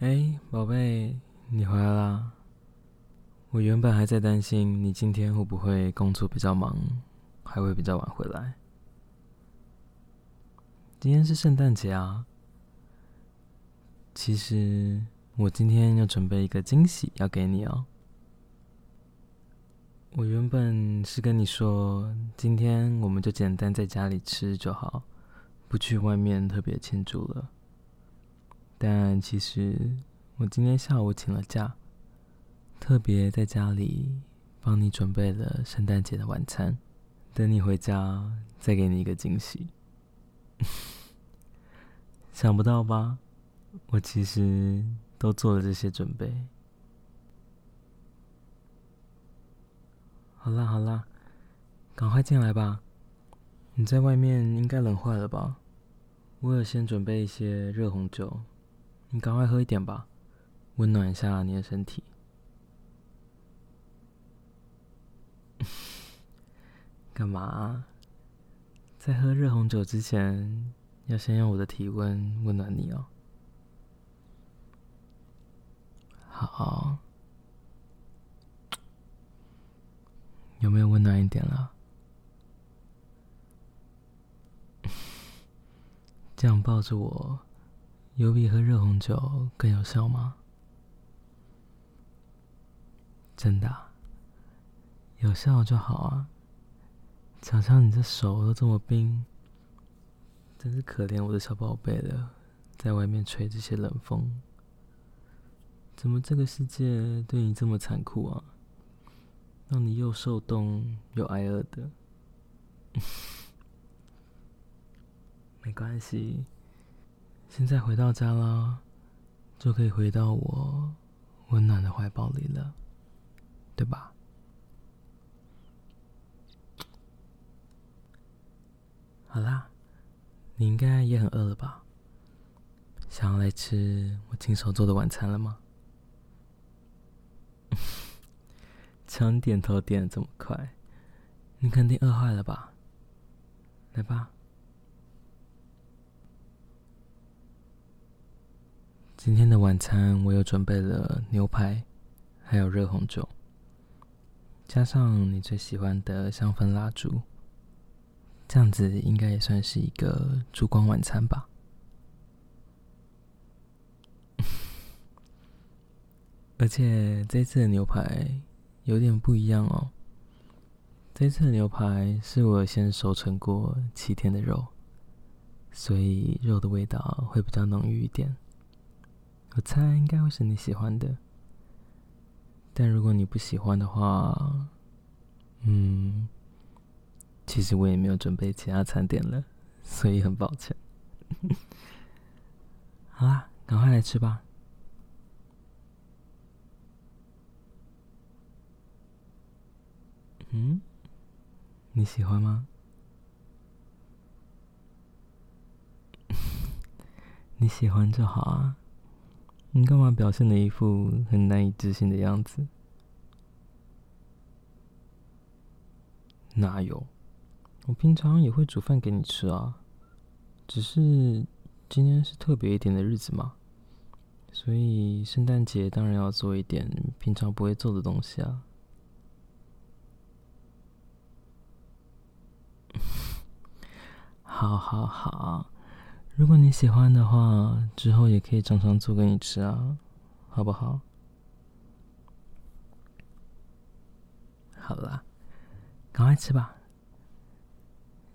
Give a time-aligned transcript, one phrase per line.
[0.00, 1.14] 哎，宝贝，
[1.50, 2.32] 你回来啦！
[3.50, 6.74] 我原本还在担心你今天会不会工作比较忙，
[7.44, 8.54] 还会比较晚回来。
[10.98, 12.24] 今天是圣诞节啊！
[14.14, 15.04] 其实
[15.36, 17.84] 我今天要准备一个惊喜要给你哦。
[20.12, 25.02] 我原本是跟你说，今天我们就简单在家里吃就好，
[25.68, 27.50] 不去外面特别庆祝了。
[28.82, 29.94] 但其实
[30.38, 31.74] 我今天下午请了假，
[32.80, 34.18] 特别在家里
[34.62, 36.78] 帮你准备了圣诞节的晚餐，
[37.34, 39.68] 等你回家再给你一个惊喜。
[42.32, 43.18] 想不到吧？
[43.88, 44.82] 我其实
[45.18, 46.46] 都做了这些准备。
[50.38, 51.04] 好啦好啦，
[51.94, 52.80] 赶快进来吧。
[53.74, 55.58] 你在外面应该冷坏了吧？
[56.40, 58.40] 我有先准备一些热红酒，
[59.10, 60.06] 你赶快喝一点吧，
[60.76, 62.02] 温暖一下你的身体。
[67.12, 67.84] 干嘛？
[68.98, 70.72] 在喝热红酒之前，
[71.06, 73.06] 要先用我的体温温暖你哦。
[76.28, 76.98] 好。
[80.60, 81.72] 有没有温暖一点了？
[86.36, 87.38] 这样抱着我，
[88.20, 90.36] 有比喝热红酒更有效吗？
[93.34, 93.74] 真的？
[95.20, 96.28] 有效就好啊。
[97.40, 99.24] 瞧瞧你这手都这么冰，
[100.58, 102.30] 真是可怜我的小宝贝了，
[102.76, 104.42] 在外面吹这些冷风。
[105.96, 108.44] 怎么这个世界对你这么残酷啊？
[109.70, 111.90] 让你又受冻又挨饿的，
[115.64, 116.44] 没关系。
[117.50, 118.78] 现在回到家了，
[119.58, 120.94] 就可以回到我
[121.48, 122.72] 温暖的怀抱里了，
[123.76, 124.12] 对吧？
[129.26, 129.68] 好啦，
[130.56, 131.82] 你应该也很饿了吧？
[133.10, 135.58] 想要来吃我亲手做的晚餐了吗？
[139.06, 140.70] 瞧你点头点的这么快，
[141.58, 142.72] 你肯定饿坏了吧？
[143.92, 144.30] 来吧，
[149.22, 151.84] 今天的晚餐我又准备了牛排，
[152.42, 153.28] 还有热红酒，
[154.66, 157.20] 加上你最喜欢的香氛蜡烛，
[158.48, 161.46] 这样子应该也算是一个烛光晚餐吧。
[166.56, 168.40] 而且这次的牛排。
[168.84, 169.90] 有点不一样哦。
[171.12, 174.66] 这次的牛排是我先熟成过七天的肉，
[175.70, 178.34] 所以肉的味道会比较浓郁一点。
[179.56, 181.16] 我猜应该会是你喜欢的。
[182.72, 184.68] 但如果你不喜欢的话，
[185.62, 186.28] 嗯，
[187.46, 189.44] 其实我也没有准备其他餐点了，
[189.82, 190.74] 所以很抱歉。
[193.10, 194.42] 好啦，赶快来吃吧。
[200.50, 200.80] 嗯，
[201.92, 202.66] 你喜欢吗？
[207.58, 208.76] 你喜欢就好啊。
[209.72, 212.66] 你干嘛表现的一副很难以置信的样子？
[216.54, 217.06] 哪有？
[217.86, 219.80] 我平常也会煮饭给你吃啊。
[220.66, 221.00] 只是
[221.88, 223.54] 今天是特别一点的日子嘛，
[224.52, 228.62] 所以圣诞节当然要做一点平常不会做的东西啊。
[234.42, 235.70] 好 好好，
[236.40, 239.98] 如果你喜欢的话，之后也可以常常做给你吃啊，
[240.48, 240.98] 好不好？
[244.74, 245.22] 好啦，
[246.10, 246.74] 赶快吃吧。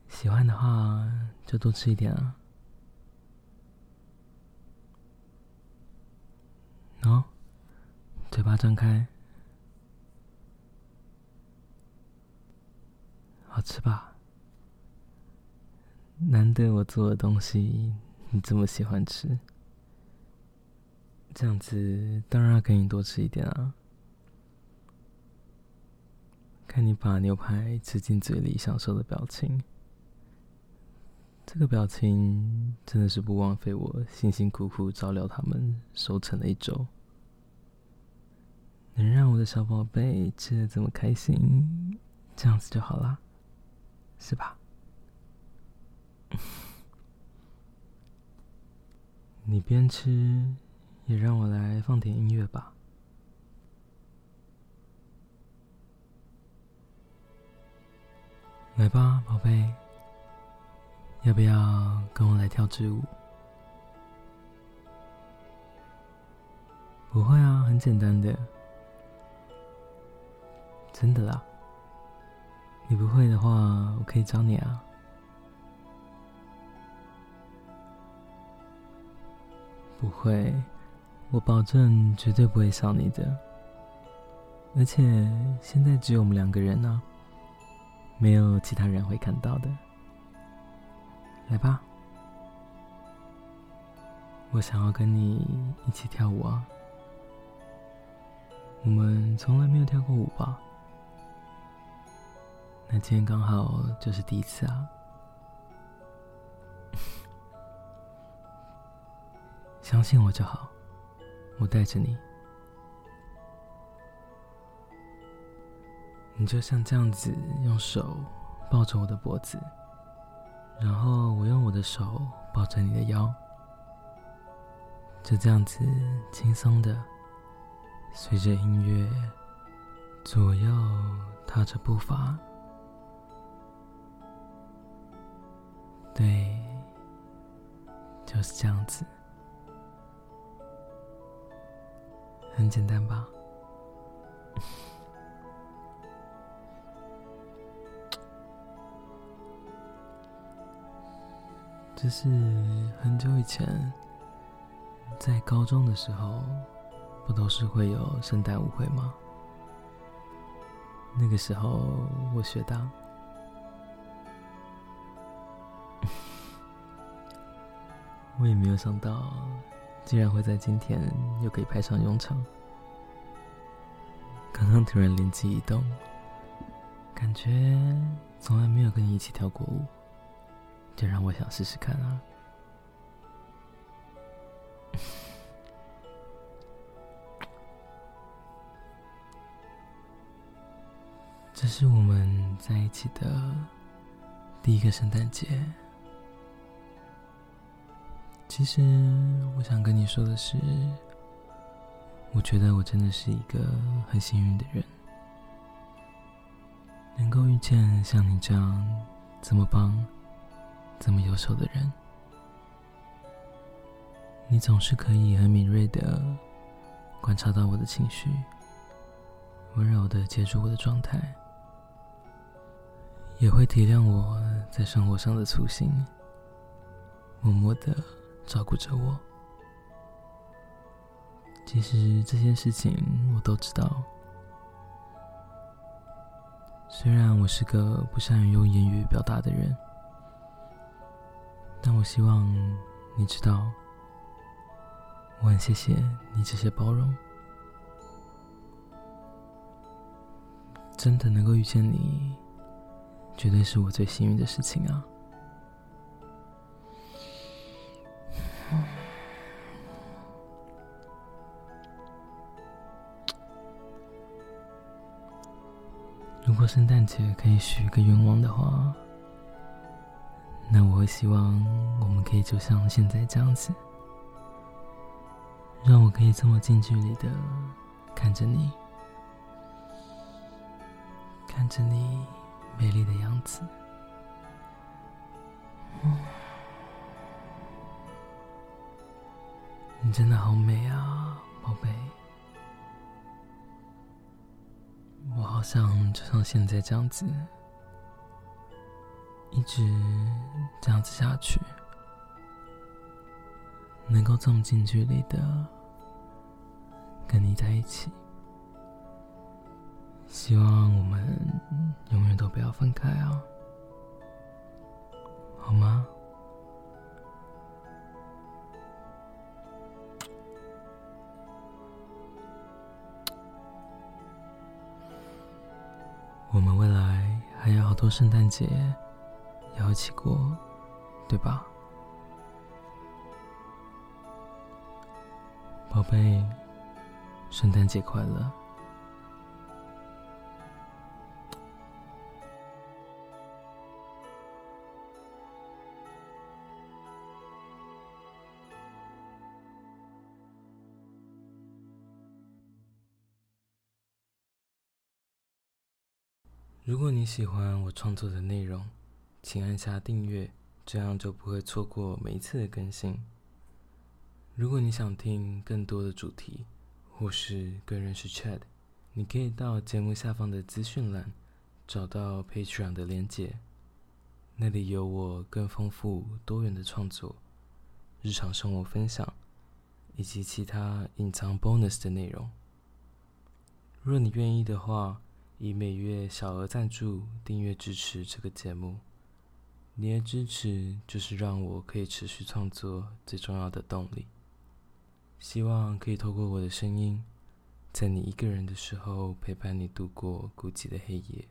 [0.08, 1.12] 喜欢的话
[1.48, 2.36] 就多吃一点啊。
[7.02, 7.24] 喏，
[8.30, 9.08] 嘴巴张开，
[13.48, 14.15] 好吃吧？
[16.18, 17.94] 难得我做的东西
[18.30, 19.38] 你这么喜欢吃，
[21.34, 23.74] 这样子当然要给你多吃一点啊！
[26.68, 29.62] 看你把牛排吃进嘴里享受的表情，
[31.46, 36.86] 这个表情真的是不枉费我辛辛苦苦照料他们收成了一周，
[38.96, 41.98] 能让我的小宝贝吃的这么开心，
[42.36, 43.20] 这样子就好啦，
[44.20, 44.58] 是吧？
[49.48, 50.44] 你边吃
[51.06, 52.74] 也让我来放点音乐吧。
[58.76, 59.72] 来吧，宝贝，
[61.24, 63.04] 要不要跟我来跳支舞？
[67.12, 68.36] 不会啊，很简单的，
[70.92, 71.42] 真的啦。
[72.88, 73.50] 你不会的话，
[73.98, 74.84] 我可以教你啊。
[80.00, 80.54] 不会，
[81.32, 83.36] 我保证绝对不会笑你的。
[84.76, 85.02] 而且
[85.62, 87.02] 现在只有我们两个人呢，
[88.18, 89.70] 没有其他人会看到的。
[91.48, 91.82] 来吧，
[94.52, 95.48] 我想要跟你
[95.88, 96.66] 一起跳舞啊。
[98.84, 100.60] 我们从来没有跳过舞吧？
[102.90, 104.88] 那今天刚好就是第一次啊！
[109.86, 110.68] 相信我就好，
[111.60, 112.18] 我带着你，
[116.34, 117.32] 你就像这样子
[117.64, 118.18] 用手
[118.68, 119.60] 抱着我的脖子，
[120.82, 122.20] 然后我用我的手
[122.52, 123.32] 抱着你的腰，
[125.22, 125.86] 就这样子
[126.32, 127.00] 轻松的。
[128.12, 129.08] 随着音乐，
[130.24, 130.72] 左右
[131.46, 132.36] 踏着步伐，
[136.12, 136.60] 对，
[138.26, 139.06] 就是这样子，
[142.56, 143.26] 很简单吧？
[151.96, 152.28] 这是
[153.02, 153.92] 很久以前，
[155.20, 156.42] 在高中的时候。
[157.28, 159.12] 不都是会有圣诞舞会吗？
[161.18, 161.82] 那个时候
[162.36, 162.80] 我学的，
[168.40, 169.34] 我也没有想到，
[170.06, 171.02] 竟然会在今天
[171.42, 172.42] 又可以派上用场。
[174.54, 175.84] 刚刚突然灵机一动，
[177.14, 177.76] 感觉
[178.40, 179.84] 从来没有跟你一起跳过舞，
[180.96, 182.22] 就让我想试试看啊。
[191.54, 193.54] 这是我们在一起的
[194.62, 195.48] 第一个圣诞节。
[198.56, 198.82] 其实
[199.58, 200.56] 我想跟你说的是，
[202.32, 203.60] 我觉得我真的是一个
[204.08, 204.82] 很幸运的人，
[207.18, 209.06] 能够遇见像你这样
[209.42, 209.94] 这么棒、
[211.02, 211.92] 这么优秀的人。
[214.48, 216.24] 你总是可以很敏锐的
[217.20, 218.30] 观察到我的情绪，
[219.76, 221.20] 温柔的接住我的状态。
[223.40, 224.42] 也会体谅我
[224.72, 225.92] 在生活上的粗心，
[227.42, 227.94] 默默的
[228.46, 229.18] 照顾着我。
[231.66, 232.96] 其实这些事情
[233.36, 234.04] 我都知道。
[236.88, 239.76] 虽然我是个不善于用言语表达的人，
[241.82, 242.46] 但我希望
[243.18, 243.70] 你知道，
[245.42, 245.94] 我很谢谢
[246.34, 247.14] 你这些包容。
[250.98, 252.36] 真的能够遇见你。
[253.38, 255.04] 绝对是我最幸运的事情啊！
[266.46, 268.94] 如果圣诞节可以许一个愿望的话，
[270.70, 271.44] 那我会希望
[272.00, 273.74] 我们可以就像现在这样子，
[275.84, 277.30] 让我可以这么近距离的
[278.16, 278.72] 看着你，
[281.48, 282.26] 看着你。
[282.78, 283.62] 美丽的样子，
[290.02, 291.88] 你真的好美啊，宝贝！
[295.38, 297.26] 我好想就像现在这样子，
[299.52, 299.82] 一直
[300.82, 301.60] 这样子下去，
[304.08, 305.38] 能够这么近距离的
[307.28, 308.10] 跟你在一起。
[310.28, 311.22] 希望我们
[312.12, 313.42] 永远都不要分开啊，
[315.60, 316.06] 好吗？
[326.56, 328.66] 我们未来还有好多圣诞节
[329.78, 330.40] 要一起过，
[331.28, 331.68] 对吧？
[335.90, 336.42] 宝贝，
[337.50, 338.50] 圣诞节快乐！
[356.86, 358.88] 如果你喜欢我创作的内容，
[359.42, 360.52] 请按下订阅，
[360.86, 363.18] 这样就不会错过每一次的更新。
[364.54, 366.64] 如果你想听更多的主题，
[367.10, 368.60] 或是更认识 Chat，
[369.14, 371.34] 你可以到节目下方的资讯栏
[371.88, 373.58] 找到 Patreon 的连结，
[374.56, 377.36] 那里有我更丰富多元的创作、
[378.22, 379.34] 日常生活分享
[380.16, 382.48] 以及其他隐藏 bonus 的内容。
[384.04, 385.20] 若你愿意的话，
[385.58, 389.00] 以每月小额赞助订阅支持这个节目。
[389.94, 394.28] 你的支持就是让我可以持续创作最重要的动力。
[395.40, 397.24] 希望可以透过我的声音，
[397.94, 401.48] 在你一个人的时候陪伴你度过孤寂的黑夜，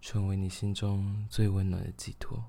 [0.00, 2.44] 成为你心中最温暖的寄托。